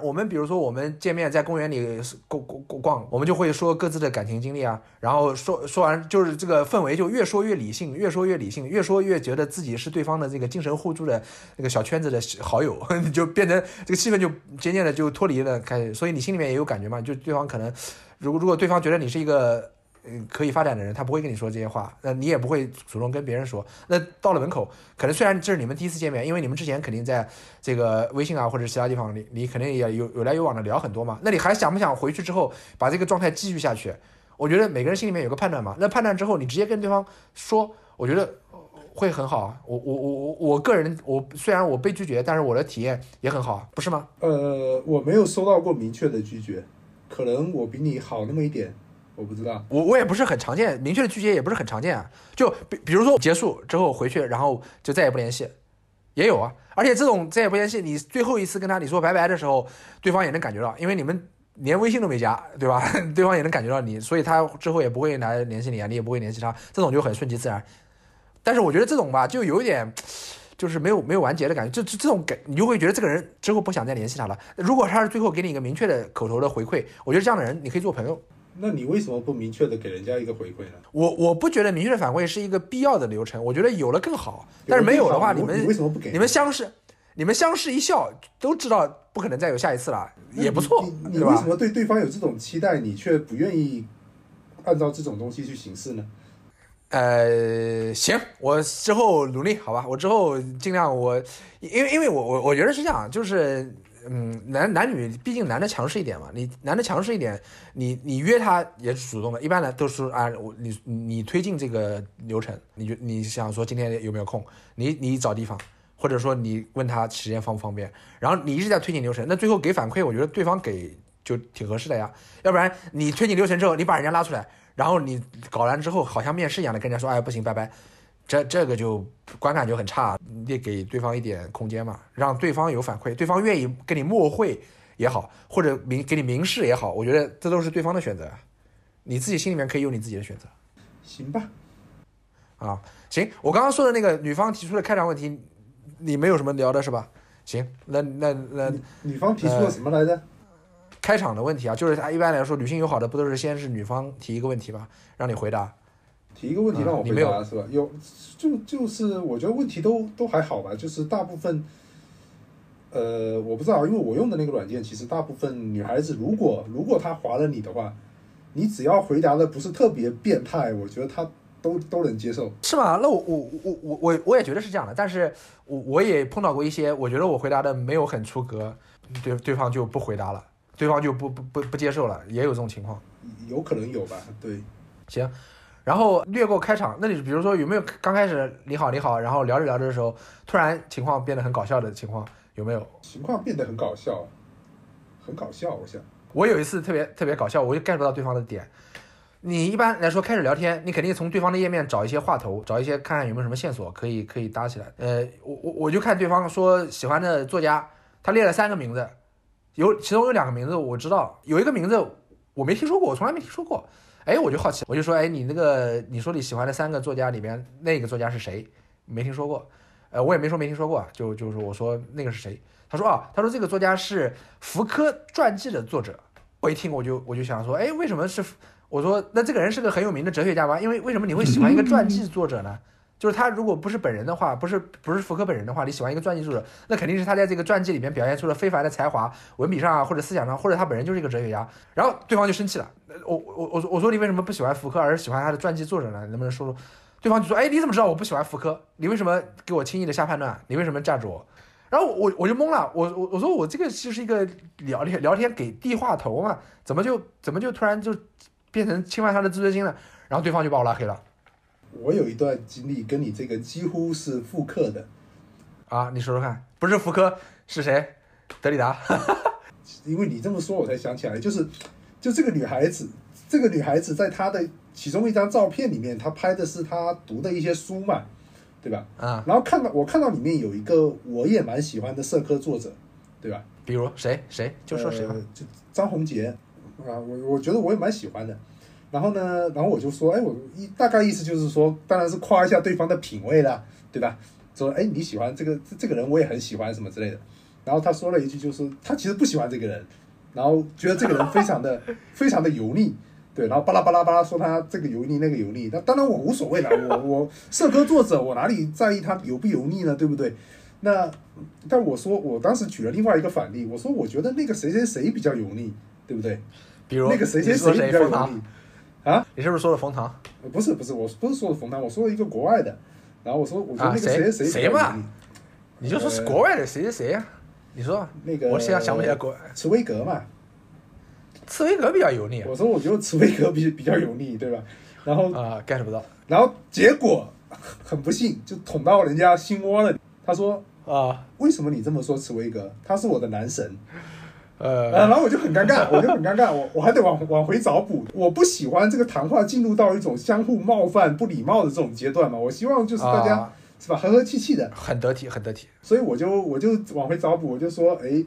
[0.00, 11.20] 我们比如说我们见面在公园里逛逛逛，我们就会说各自的感情经历啊，然后说说完就是这个氛围就越说越理性，越说越理性，越说越觉得自己是对方的这个精神互助的
[11.56, 12.80] 那个小圈子的好友，
[13.12, 17.72] 就变成这个气氛就渐渐的就脱离了开始，所以你心里面也有感觉嘛，就对方可能
[18.18, 19.68] 如果如果对方觉得你是一个。
[20.10, 23.64] 嗯，可以发展的人，他不会跟你说这些话，那你也不会主动跟别人说。
[23.86, 27.28] 那到了门口，可能虽然这是你们第一次见面，因为你们之前肯定在
[27.60, 31.18] 这个微信啊或者其他地方，你你肯定也有有来有往的聊很多嘛。
[31.22, 33.94] 那你还想不想回去之后把这个状态继续下去？
[34.36, 35.76] 我觉得每个人心里面有个判断嘛。
[35.78, 38.32] 那判断之后，你直接跟对方说，我觉得
[38.94, 39.56] 会很好。
[39.66, 44.06] 我我我我我个人，我虽然我被拒绝，但是我的体验也很好，不是吗？
[44.20, 46.64] 呃，我没有收到过明确的拒绝，
[47.08, 48.72] 可能我比你好那么一点。
[49.18, 52.08] 我不知道，我我也不是很常见，明确的拒绝也不是很常见啊。
[52.36, 55.48] 就比比如说结束之后回去，然后就再也不联系，
[56.14, 56.52] 也有啊。
[56.76, 59.66] 而且这种再也不联系，你最后一次跟他你说拜拜的时候，
[60.00, 62.80] 对方也能感觉到，因为你们连微信都没加，对吧？
[63.12, 67.60] 对方也能感觉到你，所以他之后也不会来联系你啊，你也不会联系他，这种就很顺其自然。
[68.44, 69.92] 但是我觉得这种吧，就有点
[70.56, 74.38] 就是没有没有完结的感觉，就这这种感，你就会觉得这个人之后不想再联系他了。
[74.54, 78.20] 如果他是最后给你一个明确的口头的回馈，我觉得这样的人你可以做朋友。
[78.60, 80.78] 那你为什么不明确的给人家一个回馈呢？
[80.90, 84.48] 我我不觉得明确的反馈是一个必要的流程，我觉得有了更好。
[84.66, 86.10] 但是没有的话，你们为什么不给？
[86.10, 86.68] 你们相视，
[87.14, 93.84] 你们相视一笑，都知道不可能再有下一次了，也不错，你为什么对对方有这种期待，你却不愿意
[94.64, 96.04] 按照这种东西去行事呢？
[96.88, 101.16] 呃，行，我之后努力，好吧，我之后尽量，我
[101.60, 103.72] 因为因为我我我觉得是这样，就是。
[104.10, 107.40] 嗯，男男女毕竟男的强势一点嘛，你男的强势一点，
[107.72, 114.44] 你你约他也是主动的，一般的都是啊，我你你推进这个流程，你就你想说今天有没有空，
[114.74, 115.58] 你你找地方，
[115.96, 122.10] 或者说你问他时间方不方便，然后你一直在推进流程，那最后给反馈，我觉得对方给就挺合适的呀，
[122.42, 127.70] 要不然你推进流程之后，你把人家拉出来，然后你搞完之后好像面试一样的跟人家说，哎不行，拜拜。
[128.28, 129.04] 这这个就
[129.38, 134.60] 观感就很差，你得给对方一点空间嘛，让对方有反馈，对方愿意跟你默会
[134.98, 138.30] 也好，或者明给你明示也好，我觉得这都是对方的选择，
[139.02, 140.46] 你自己心里面可以有你自己的选择。
[141.02, 141.48] 行吧，
[142.58, 145.40] 啊，行，我刚刚说的那个女方提出的开场问题，
[145.96, 147.08] 你没有什么聊的是吧？
[147.46, 150.20] 行，那那那女方提出了什么来着？
[151.00, 154.86] 开场的问题啊，就是他一般来说，女性友好的不都是先是女方提一个问题吗？
[155.16, 155.72] 让你回答。
[156.38, 157.64] 提一个问题让我回答是吧？
[157.68, 157.90] 有，
[158.36, 161.64] 就就是我觉得问题都都还好吧，就是大部分，
[162.92, 167.92] 呃，我不知道，因为我用的那个软件，其实大部分女孩子，如果如果她划了你的话，
[168.52, 171.28] 你只要回答的不是特别变态，我觉得她
[171.60, 172.52] 都都能接受。
[172.62, 173.00] 是吗？
[173.02, 178.72] 那我我我我我我也觉得是这样的，但是我我也碰到过一些，我觉得我回答的没有很出格，
[179.24, 180.44] 对对方就不回答了，
[180.76, 183.00] 对方就不不不不接受了，也有这种情况。
[183.48, 184.16] 有可能有吧？
[184.40, 184.60] 对，
[185.08, 185.28] 行。
[185.88, 190.14] 然后略过开场，那你比如说有没有刚开始你好你好，然后聊着聊着的时候，
[190.46, 192.86] 突然情况变得很搞笑的情况有没有？
[193.00, 194.22] 情况变得很搞笑，
[195.24, 195.98] 很搞笑，我想。
[196.34, 198.70] 我有一次特别特别搞笑，我就 get 不到对方的点。
[199.40, 204.92] 你一般来说开始聊天，你肯定从对方的页面找一些话头，找一些看看有没有什么线索可以可以搭起来。
[204.98, 207.88] 呃，我我我就看对方说喜欢的作家，
[208.22, 209.08] 他列了三个名字，
[209.76, 212.06] 有其中有两个名字我知道，有一个名字
[212.52, 213.88] 我没听说过，我从来没听说过。
[214.28, 218.68] 哎，我就好奇，我就说，哎，你那个你说你喜欢的三个作家里边，那个作家是谁？
[219.06, 219.66] 没听说过。
[220.10, 222.60] 呃，我也没说没听说过，就就是我说那个是谁？
[222.90, 226.20] 他说啊，他说这个作家是福柯传记的作者。
[226.60, 228.44] 我一听我就我就想说，哎，为什么是？
[228.90, 230.78] 我说那这个人是个很有名的哲学家吗？
[230.78, 232.78] 因为为什么你会喜欢一个传记作者呢？
[233.18, 241.68] 就是他如果不是本人的话，不是不是福柯本人的话，你喜欢一个传记作者，那肯定是他在这个传记里面表现出了非凡的才华，文笔上啊或者思想上，或者他本人就是一个哲学家。
[241.94, 242.90] 然后对方就生气了，
[243.26, 246.20] 我我我我说你为什么不喜欢福柯，而是喜欢他的传记作者呢？
[246.26, 246.76] 能不能说说？
[247.20, 248.80] 对方就说，哎，你怎么知道我不喜欢福柯？
[248.96, 250.56] 你为什么给我轻易的下判断？
[250.68, 251.46] 你为什么架住我？
[251.90, 258.14] 然后我我就懵了，我我我说我这个就是一个聊天聊天给递话头嘛，怎么就怎么就突然就
[258.70, 259.96] 变成侵犯他的自尊心了？
[260.28, 261.20] 然后对方就把我拉黑了。
[262.00, 265.06] 我有一段经历跟你这个几乎是复刻的，
[265.88, 268.14] 啊，你说说看，不是福柯是谁？
[268.60, 268.96] 德里达。
[270.04, 271.66] 因为你这么说，我才想起来，就是
[272.20, 273.08] 就这个女孩子，
[273.48, 278.22] 这个女孩子在她的其中一张照片里面，她拍的是她读的一些书嘛，
[278.82, 279.06] 对吧？
[279.18, 282.92] 啊，然后看到我看到里面有一个我也蛮喜欢的社科作者，
[283.40, 283.62] 对吧？
[283.84, 286.54] 比如谁谁就说谁吧呃，就张宏杰
[286.98, 288.56] 啊，我我觉得我也蛮喜欢的。
[289.10, 294.36] 然后呢，然后我就说，哎，我一大概意思就是说，当然是夸一下对方的品味啦，对吧？
[294.74, 297.38] 说，哎，你喜欢这个这这个人，我也很喜欢什么之类的。
[297.84, 300.04] 然后他说了一句，就是他其实不喜欢这个人，
[300.52, 302.00] 然后觉得这个人非常的
[302.34, 303.14] 非常的油腻，
[303.54, 305.88] 对，然后巴拉巴拉巴拉说他这个油腻那个油腻。
[305.92, 310.14] 那当然我无所谓啦，我我社科作者，我哪里在意他油不油腻呢？
[310.14, 310.54] 对不对？
[311.00, 311.30] 那
[311.88, 315.92] 但我说，我当时举了另外一个反例，我说我觉得那个谁谁谁比较油腻，
[316.26, 316.60] 对不对？
[317.08, 318.60] 比如那个谁谁谁比较油腻？
[319.28, 319.46] 啊？
[319.54, 320.24] 你是不是说的冯唐？
[320.62, 322.96] 呃不是不是，我不是说的冯唐，我说了一个国外的。
[323.44, 325.16] 然后我说，我觉得啊那个谁谁谁谁嘛
[325.98, 327.44] 你就说是国外的谁谁谁呀？
[327.94, 330.42] 你说，那个我现在想不起来国茨威格嘛。
[331.66, 334.82] 茨威格比较油腻我说我觉得茨威格比比较油腻，对吧？
[335.24, 337.46] 然后啊，get 不到然后结果
[338.02, 340.18] 很不幸就捅到人家心窝了。
[340.46, 342.90] 他说啊，为什么你这么说茨威格？
[343.04, 343.94] 他是我的男神。
[344.78, 348.24] 呃，啊，然后我就很尴尬，我就很尴尬，我我还得往往回找补。
[348.32, 352.56] 我不喜欢这个谈话进入到一种相互冒犯、不礼貌的这种阶段嘛。
[352.56, 354.88] 我希望就是大家、啊是吧，和和气气的。
[354.94, 355.88] 很得体，很得体。
[356.00, 358.44] 所以我就我就往回找补，我就说，哎，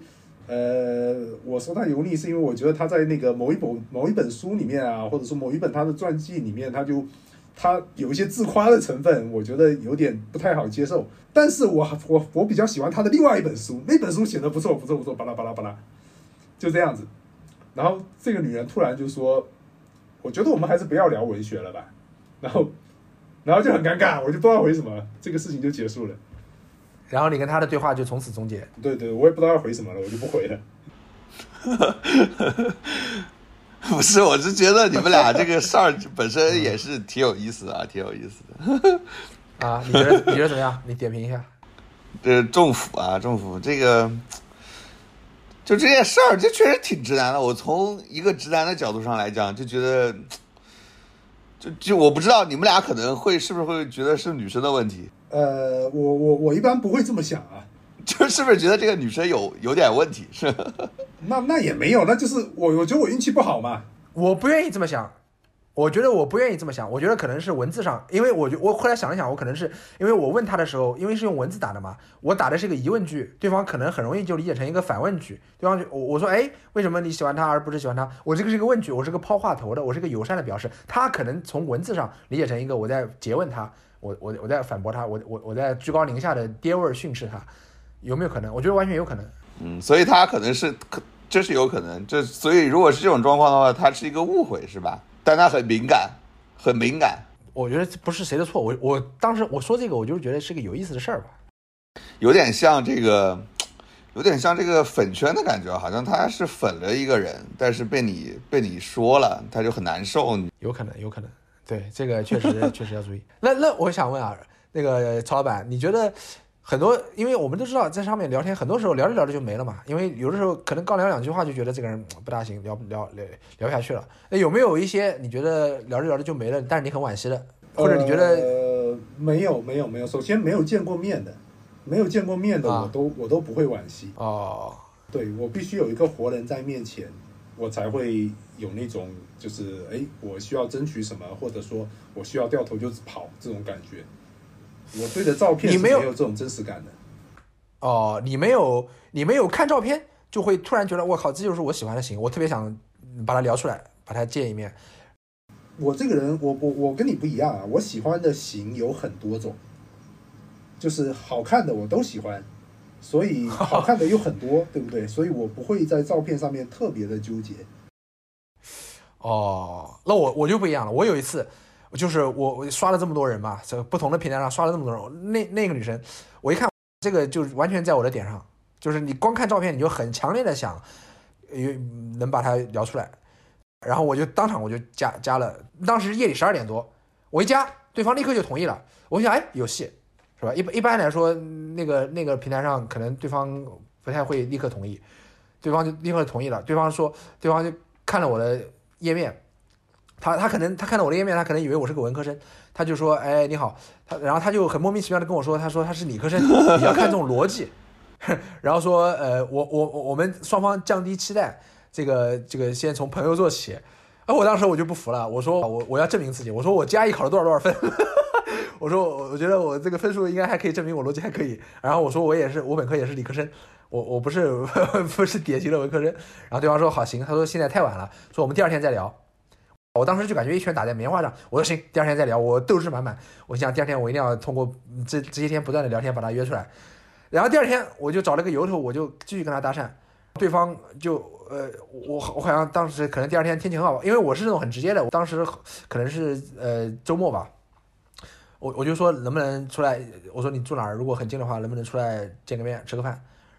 [0.47, 1.13] 呃，
[1.43, 7.03] 我说他油腻是因为我觉得他在那个某一本某一本书里面啊，或者说某一本他的传记里面，他就
[7.57, 11.05] 他有一些自夸的成分，我觉得有点不太好接受。
[11.33, 15.77] 但是我我我比较喜欢他的另外一本书，那本书写的不错不错不错，巴拉巴拉巴拉，
[16.61, 17.03] 就这样子。
[17.73, 19.47] 然后这个女人突然就说，
[20.21, 21.83] 我觉得我们还是不要聊文学了吧。
[22.39, 22.69] 然后
[23.43, 26.15] 然后就很尴尬，我就不知道回什么，这个事情就结束了。
[27.09, 28.67] 然后你跟他的对话就从此终结。
[28.79, 30.59] 对对，我也不知道要回什么了，我就不回了。
[33.89, 38.55] 不是，我是觉得你们俩这个事儿本身也是挺有意思的啊，挺有意思的。
[39.65, 40.79] 啊，你觉得你觉得怎么样？
[40.85, 41.43] 你点评一下。
[42.21, 44.11] 这政府啊，政府这个，
[45.71, 47.39] 就这件事儿，这确实挺直男的。
[47.39, 50.13] 我从一个直男的角度上来讲，就觉得，
[51.57, 57.63] 就就我不知道你们俩可能会是不是会觉得是女生的问题，呃，我我我一般不会这么想啊，
[58.03, 60.27] 就是不是觉得这个女生有有点问题？
[60.33, 60.65] 是吧
[61.25, 63.81] 那那也没有，那就是我我觉得我运气不好嘛。
[64.11, 65.09] 我不愿意这么想，
[65.73, 78.09] 我觉得我不愿意这么想，我觉得可能是文字上，因为我觉我后来想了想，我可能是因为我问他的时候，因为是用文字打的嘛，我打的是一个疑问句，对方可能很容易就理解成一个反问句，对方就我我说哎，为什么你喜欢他而不是喜欢他？
[78.25, 87.41] 我这个是一个问句，我是个抛话头的，我是个友善的表示，他可能从文字上理解成一个我在诘问他，我我我在反驳他，我我我在居高临下的爹味训斥他，
[88.01, 88.53] 有没有可能？
[88.53, 89.25] 我觉得完全有可能。
[89.61, 92.05] 嗯，所以他可能是可，这是有可能。
[92.05, 94.99] 这所以如果是这种状况的话，他是一个误会，是吧？
[95.23, 96.09] 但他很敏感，
[96.57, 97.19] 很敏感。
[97.53, 101.27] 我觉得不是谁的错，我我当时我说这个，我就是觉得是个有意思的事儿吧。
[102.19, 103.37] 有点像这个，
[104.13, 110.39] 有点像这个粉圈的感觉，好像他是粉了一个人，但是被你被你说了，他就很难受。
[110.59, 111.29] 有可能，有可能，
[111.67, 113.21] 对这个确实确实要注意。
[113.39, 114.37] 那那我想问啊，
[114.71, 116.13] 那个曹老板，你觉得
[116.63, 123.25] 很多，因为我们都知道在上面聊天，很多时候聊着聊着就没了嘛，因为有的时候可能刚聊两句话就觉得这个人不大行，聊聊聊
[123.57, 124.07] 聊不下去了。
[124.29, 127.45] 那有没有一些你觉得聊着聊着就没了，但是你很惋惜的，
[127.75, 131.33] 或者你觉得呃没有没有没有，首先没有见过面的，
[131.83, 134.13] 没有见过面的啊我都、我都不会惋惜。
[134.15, 134.73] 哦，
[135.11, 137.07] 对我必须有一个活人在面前，
[137.57, 144.05] 我才会有那种就是哎，我需要争取什么，或者说我需要掉头就跑这种感觉。
[144.99, 146.91] 我对着照片你没有没有这种真实感的。
[147.79, 152.77] 哦，你没有你没有看照片就会突然觉得我靠，这就是我喜欢的型，我特别想
[153.25, 154.73] 把它聊出来，把它见一面。
[155.77, 159.55] 我这个人，我我我跟你不一样啊，我喜欢的型有很多种，
[160.77, 162.43] 就是好看的我都喜欢，
[162.99, 165.07] 所以好看的有很多， 对不对？
[165.07, 167.53] 所以我不会在照片上面特别的纠结。
[169.17, 170.91] 哦，那我我就不一样了。
[170.91, 171.47] 我有一次，
[171.93, 175.99] 就是我我刷了这么多人嘛，这不同的平台上刷了这么多人，那那个女生，
[176.41, 176.69] 我一看
[177.01, 178.45] 这个就完全在我的点上，
[178.79, 180.81] 就是你光看照片你就很强烈的想，
[181.51, 181.71] 有
[182.17, 183.11] 能把她聊出来，
[183.85, 186.89] 然后我就当场我就加加了，当时夜里十二点多，
[187.29, 188.81] 我一加，对方立刻就同意了。
[189.09, 189.91] 我想，哎，有戏，
[190.39, 190.53] 是吧？
[190.53, 193.65] 一一般来说，那个那个平台上可能对方
[194.01, 195.01] 不太会立刻同意，
[195.59, 196.61] 对方就立刻同意了。
[196.63, 197.69] 对方说，对方就
[198.05, 198.61] 看了我的
[198.99, 199.43] 页面，
[200.21, 202.37] 他他可能他看到我的页面，他可能以为我是个文科生，
[202.73, 203.75] 他就说，哎，你好，
[204.07, 206.39] 他然后他就很莫名其妙的跟我说，他说他是理科生，
[206.77, 207.69] 比较看重逻辑，
[208.61, 211.59] 然后说，呃，我我我我们双方降低期待，
[211.91, 213.77] 这个这个先从朋友做起。
[214.27, 217.75] 啊我当时我就不服了，我说我我要证明自己，我说我加一考了多少多少分。
[218.79, 221.59] 我说我我觉得我这个分数应该还可以证明我逻辑还可以。
[221.81, 223.47] 然后我说我也是我本科也是理科生，
[223.89, 224.47] 我我不是
[225.15, 226.05] 不是典型的文科生。
[226.05, 229.20] 然后对方说好行，他说现在太晚了，说我们第二天再聊。
[229.93, 233.17] 我当时就感觉一拳打在棉花上，我说行，第二天再聊，我斗志满满。
[233.45, 234.71] 我想第二天我一定要通过
[235.05, 236.65] 这这些天不断的聊天把他约出来。
[237.29, 239.89] 然后第二天我就找了个由头，我就继续跟他搭讪。
[240.35, 241.17] 对方就
[241.49, 245.45] 呃我我好像当时可能第二天天气很好，因为我是那种很直接的，我当时
[245.89, 247.49] 可能是呃周末吧。
[248.59, 249.99] 我我就说能不能出来？
[250.31, 250.93] 我说你住哪儿？
[250.93, 253.11] 如果很近的话，能不能出来见个面吃个饭？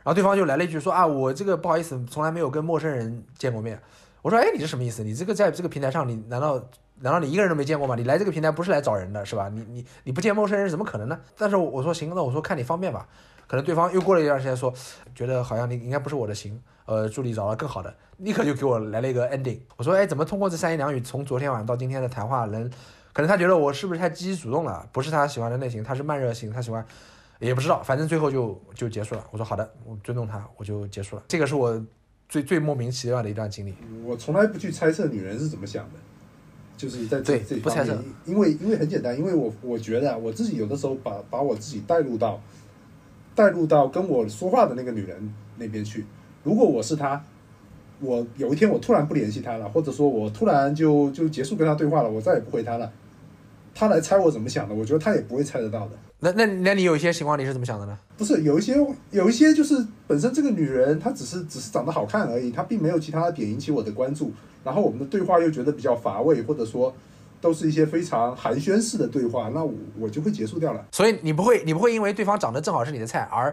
[0.02, 3.78] 然后对方就来了一句说啊，我这个不好意思，从来没有跟陌生人见过面。
[4.22, 5.04] 我说哎，你这什么意思？
[5.04, 6.54] 你这个在这个平台上，你难道
[7.00, 7.94] 难道你一个人都没见过吗？
[7.96, 9.48] 你来这个平台不是来找人的是吧？
[9.48, 11.20] 你你你不见陌生人怎么可能呢？
[11.36, 13.06] 但是我说行，那我说看你方便吧。
[13.48, 14.72] 可能对方又过了一段时间说，
[15.14, 19.58] 觉得好像你应该不是我的型，呃，助理找了更好的，立刻就给我来了一个 ending。
[19.76, 22.70] 我说哎，怎么通过这三言两语，从昨天晚上到今天的谈话能？
[23.12, 26.82] 可能他觉得我是不是太积极主动了，不是他喜欢的类型，他是慢热型，他喜欢，
[27.40, 29.26] 也不知道，反正最后就就结束了。
[29.30, 31.22] 我说好的，我尊重他，我就结束了。
[31.28, 31.78] 这个是我
[32.32, 33.74] 最最莫名其妙的一段经历。
[34.06, 35.98] 我从来不去猜测女人是怎么想的，
[36.78, 42.40] 就是在这对这不猜测方面，因为因为很简单，因为我我觉得啊，我自己有的时候把把我自己带入到
[43.34, 46.06] 带入到跟我说话的那个女人那边去。
[46.42, 47.22] 如果我是她，
[48.00, 52.90] 我有一天我突然不联系她了，或者说我突然就就结束跟她对话了，我再也不回她了。
[53.74, 55.92] 她来猜我怎么想的，我觉得他也不会猜得到的。
[56.20, 57.98] 那那那你有一些情况你是怎么想的呢？
[58.16, 58.74] 不是有一些
[59.10, 59.74] 有一些就是
[60.06, 64.32] 本身这个女人她只是只是长得好看而已，她并没有其他的点引起我的关注。
[64.62, 66.94] 然后我们的对话又觉得比较乏味，或者说
[67.40, 70.86] 都是一些非常寒暄式的对话，那我我就会结束掉了。
[70.92, 73.52] 所以你不会你不会因为对方长得正好是你的菜而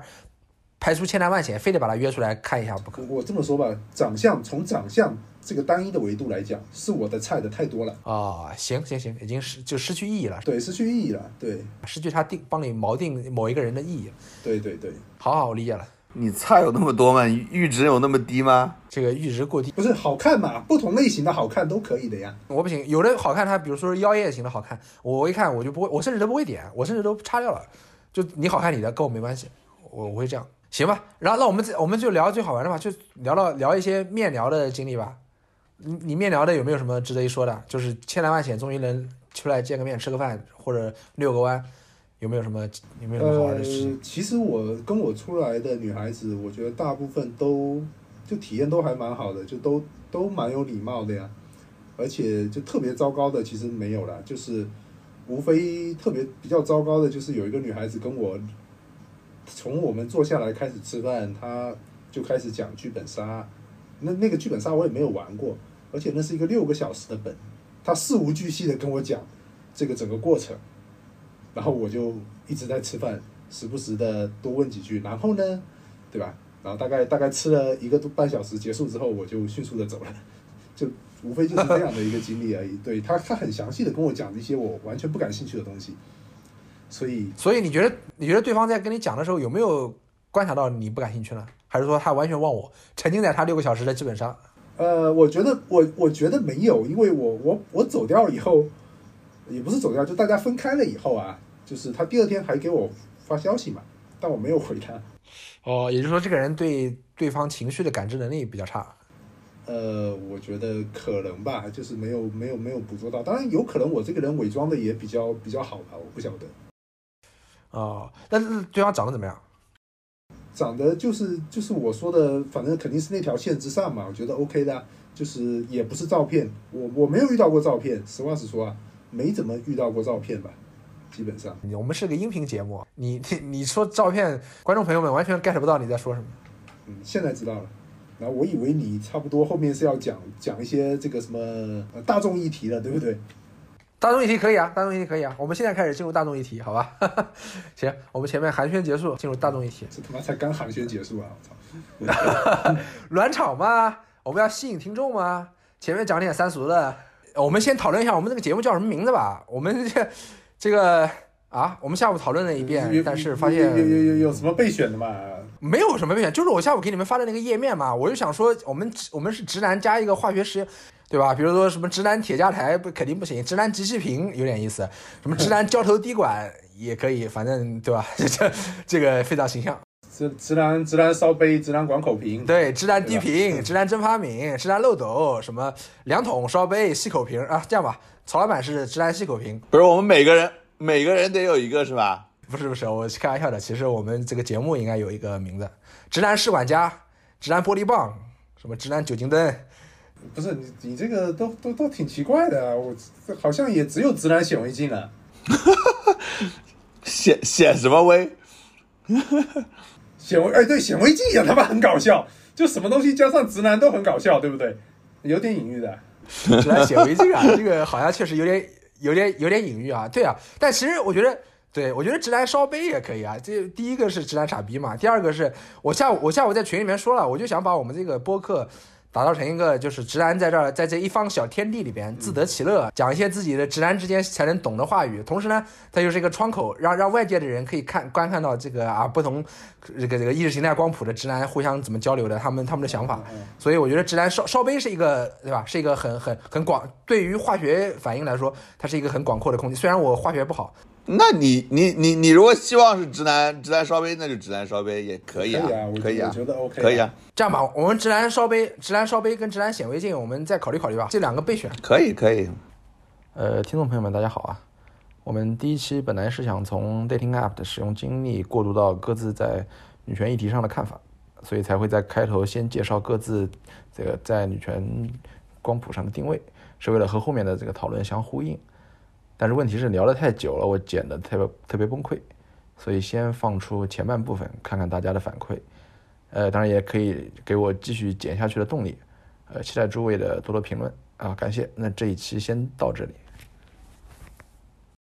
[0.80, 3.02] 排除千难万险，非得把他约出来看一下不可。
[3.04, 11.32] 我我这么说吧，长相从长相这个单一的维度来讲，是我的菜的太多了，啊、行行行，已经失就失去意义了，对，失去意义了。
[11.38, 14.12] 对失去他定帮你锚定某一个人的意义。
[14.44, 15.86] 对对对，好好，我理解了。
[16.13, 17.24] 你菜有那么多吗？
[17.26, 18.76] 阈值有那么低吗？
[18.89, 20.62] 这个阈值过低，不是好看嘛？
[20.62, 22.36] 不同类型的好看都可以的呀。
[22.48, 22.88] 我不行。
[22.88, 27.62] 有的好看，他比如说妖艳型的好看，我一看我就不会，我甚至都不会点，我甚至都擦掉了。
[28.12, 29.50] 就你好看你的，跟我没关系，
[29.92, 31.03] 我我会这样，行吧？
[31.19, 35.17] 然后那我们我们就聊最好玩的吧，就聊到聊一些面聊的经历吧。
[35.77, 37.63] 你你面聊的有没有什么值得一说的？
[37.67, 41.63] 就是千难万险终于能出来见个面、吃个饭或者遛个弯，
[42.19, 42.69] 有没有什么
[43.01, 47.82] 有没有什么好玩的事？，其实我跟我出来的女孩子，我觉得大部分都
[48.27, 51.29] 就体验都还蛮好的，就都都蛮有礼貌的呀。
[51.97, 54.65] 而且就特别糟糕的其实没有啦，就是
[55.27, 58.38] 无非特别比较糟糕的就是有一个女孩子跟我
[59.53, 61.75] 从我们坐下来开始吃饭，他
[62.12, 63.47] 就开始讲剧本杀。
[64.01, 65.57] 那那个剧本杀我也没有玩过，
[65.91, 67.35] 而且那是一个六个小时的本，
[67.83, 69.21] 他事无巨细的跟我讲
[69.75, 70.55] 这个整个过程。
[71.53, 72.13] 然后我就
[72.47, 75.62] 一直在吃饭，时不时的多问几句，然后呢，
[76.12, 76.33] 对吧？
[76.63, 80.13] 然后大概大概吃了一个多半小时，结束之后我就迅速的走了，
[80.75, 80.88] 就
[81.23, 82.77] 无非就是这样的一个经历而已。
[82.83, 85.95] 对他，他很详细的跟我讲一些我完全不感兴趣的东西，
[86.89, 89.93] 所以所以你觉得你觉得对方在跟你讲的时候有没有
[90.32, 91.45] 观察到你不感兴趣呢？
[91.67, 94.36] 还是说他完全忘我，沉浸在他六个小时的基本上？
[94.78, 98.65] 呃，我觉得我我觉得没有，因为我我我走掉以后，
[99.50, 103.81] 也不是走掉，就大家分开了以后啊，就是他第二天还给我发消息嘛，
[104.19, 104.94] 但我没有回他。
[105.63, 108.96] 哦，也就是说这个人对对方情绪的感知能力比较差。
[109.67, 113.21] 呃，我觉得可能吧，就是没有没有没有捕捉到。
[113.21, 116.48] 当然有可能我这个人伪装的也比较比较好吧，我不晓得。
[117.72, 119.38] 哦，但是对方长得怎么样？
[120.54, 124.84] 长得就是就是我说的，反正肯定是那条线之上嘛，我觉得 OK 的啊、
[125.15, 128.76] 就是也不是照片，我我没有遇到过照片，实话实说啊，
[129.12, 130.50] 没怎么遇到过照片吧。
[131.12, 131.56] 基本上。
[131.72, 136.28] 我们是个音频节目，你你你说照片，观众朋友们完全 get 不到你在说什么。
[136.88, 137.65] 嗯，现在知道了。
[138.20, 141.40] 然后我以为你差不多后面是要讲讲一些这个什么
[141.94, 143.17] 呃大众议题的，对不对？
[144.00, 145.35] 大众议题可以啊，大众议题可以啊。
[145.37, 146.89] 我们现在开始进入大众议题，好吧？
[147.75, 149.85] 行，我们前面寒暄结束，进入大众议题。
[149.89, 151.27] 这他妈才刚寒暄结束啊！
[152.00, 152.75] 我操，
[153.10, 155.50] 暖场嘛，我们要吸引听众嘛。
[155.81, 156.95] 前面讲点三俗的，
[157.35, 159.43] 我们先讨论一下我们这个节目叫什么名字吧。
[159.47, 160.08] 我们这
[160.58, 161.10] 这个
[161.50, 165.13] 啊，我们下午讨论了一遍，但是发现有有有有有什么备选的嘛？
[165.60, 167.93] 没有什么危险，就是我下午给你们发的那个页面嘛。
[167.93, 170.67] 我就想说，我们我们是直男加一个化学实验，
[171.10, 171.33] 对吧？
[171.33, 174.87] 比如说什么直男铁架台不肯定不行，直男集气瓶有点意思，
[175.21, 178.05] 什么直男胶头滴管也可以，反正对吧？
[178.17, 178.51] 这
[178.87, 179.77] 这个非常形象。
[180.12, 185.73] 直直男直男烧杯，直男管口瓶，对，直男滴瓶，直男蒸发皿，直男漏斗，什么
[186.05, 187.63] 两桶烧杯细口瓶啊？
[187.69, 192.25] 这样吧，曹老板是直男细口瓶，不是我们每个人每个人得有一个是吧？
[192.50, 193.60] 不是不是，我是开玩笑的。
[193.60, 195.69] 其实我们这个节目应该有一个名字：
[196.10, 196.91] 直男试管家、
[197.39, 198.17] 直男玻璃棒、
[198.60, 199.56] 什么直男酒精灯。
[200.33, 202.75] 不是你你这个都都都挺奇怪的啊！
[202.75, 202.93] 我
[203.25, 205.10] 这好像也只有直男显微镜了。
[207.04, 208.29] 显显什么微？
[210.17, 214.75] 显微哎，对，显微镜也他妈很搞笑，就什么东西加上直男都很搞笑，对不对？
[215.21, 215.97] 有点隐喻的。
[216.27, 218.67] 直男显微镜啊，这个好像确实有点
[219.00, 220.08] 有点有点隐喻啊。
[220.08, 221.39] 对啊，但其实我觉得，
[221.72, 223.38] 对我觉得直男烧杯也可以啊。
[223.42, 225.52] 这第一个是直男傻逼嘛，第二个是
[225.82, 228.67] 我下午我下午在群里面说了，我就想把我们这个播客。
[229.12, 235.24] 打造成一个就是直男在这儿，在这一方小天地里边自得其乐，讲一些自己的直男之间才能懂的话语。
[235.24, 239.44] 同时呢，它又是一个窗口，让让外界的人可以看观看到这个啊不同
[239.98, 243.20] 这个这个意识形态光谱的直男互相怎么交流的，他们他们的想法。
[243.58, 245.63] 所以我觉得直男烧烧杯是一个对吧？
[245.65, 249.76] 是一个很很很广，对于化学反应来说，它是一个很广阔的空间。
[249.76, 250.72] 虽然我化学不好。
[251.12, 255.67] 那你你你你如果希望是直男直男烧杯，那就直男烧杯也可以啊，
[255.99, 257.12] 可以啊，我觉得 OK，可以啊。
[257.33, 261.71] 这样吧，我们直男烧杯、直男烧杯跟直男显微镜，我们再考虑考虑吧，这两个备选。
[261.81, 262.47] 可以可以。
[263.33, 264.62] 呃，听众朋友们，大家好啊。
[265.23, 269.65] 我们第一期本来是想从 dating app 的使用经历过渡到各自在
[270.05, 270.99] 女权议题上的看法，
[271.41, 273.49] 所以才会在开头先介绍各自
[273.97, 275.10] 这个在女权
[275.63, 276.39] 光谱上的定位，
[276.77, 278.55] 是为了和后面的这个讨论相呼应。
[279.42, 282.19] 但是问题是聊得太久了，我剪得特别特别崩溃，
[282.75, 285.58] 所以先放出前半部分，看看大家的反馈。
[286.31, 288.98] 呃，当然也可以给我继续剪下去的动力。
[289.48, 291.69] 呃，期待诸位的多多评论啊，感谢。
[291.73, 293.13] 那这一期先到这里。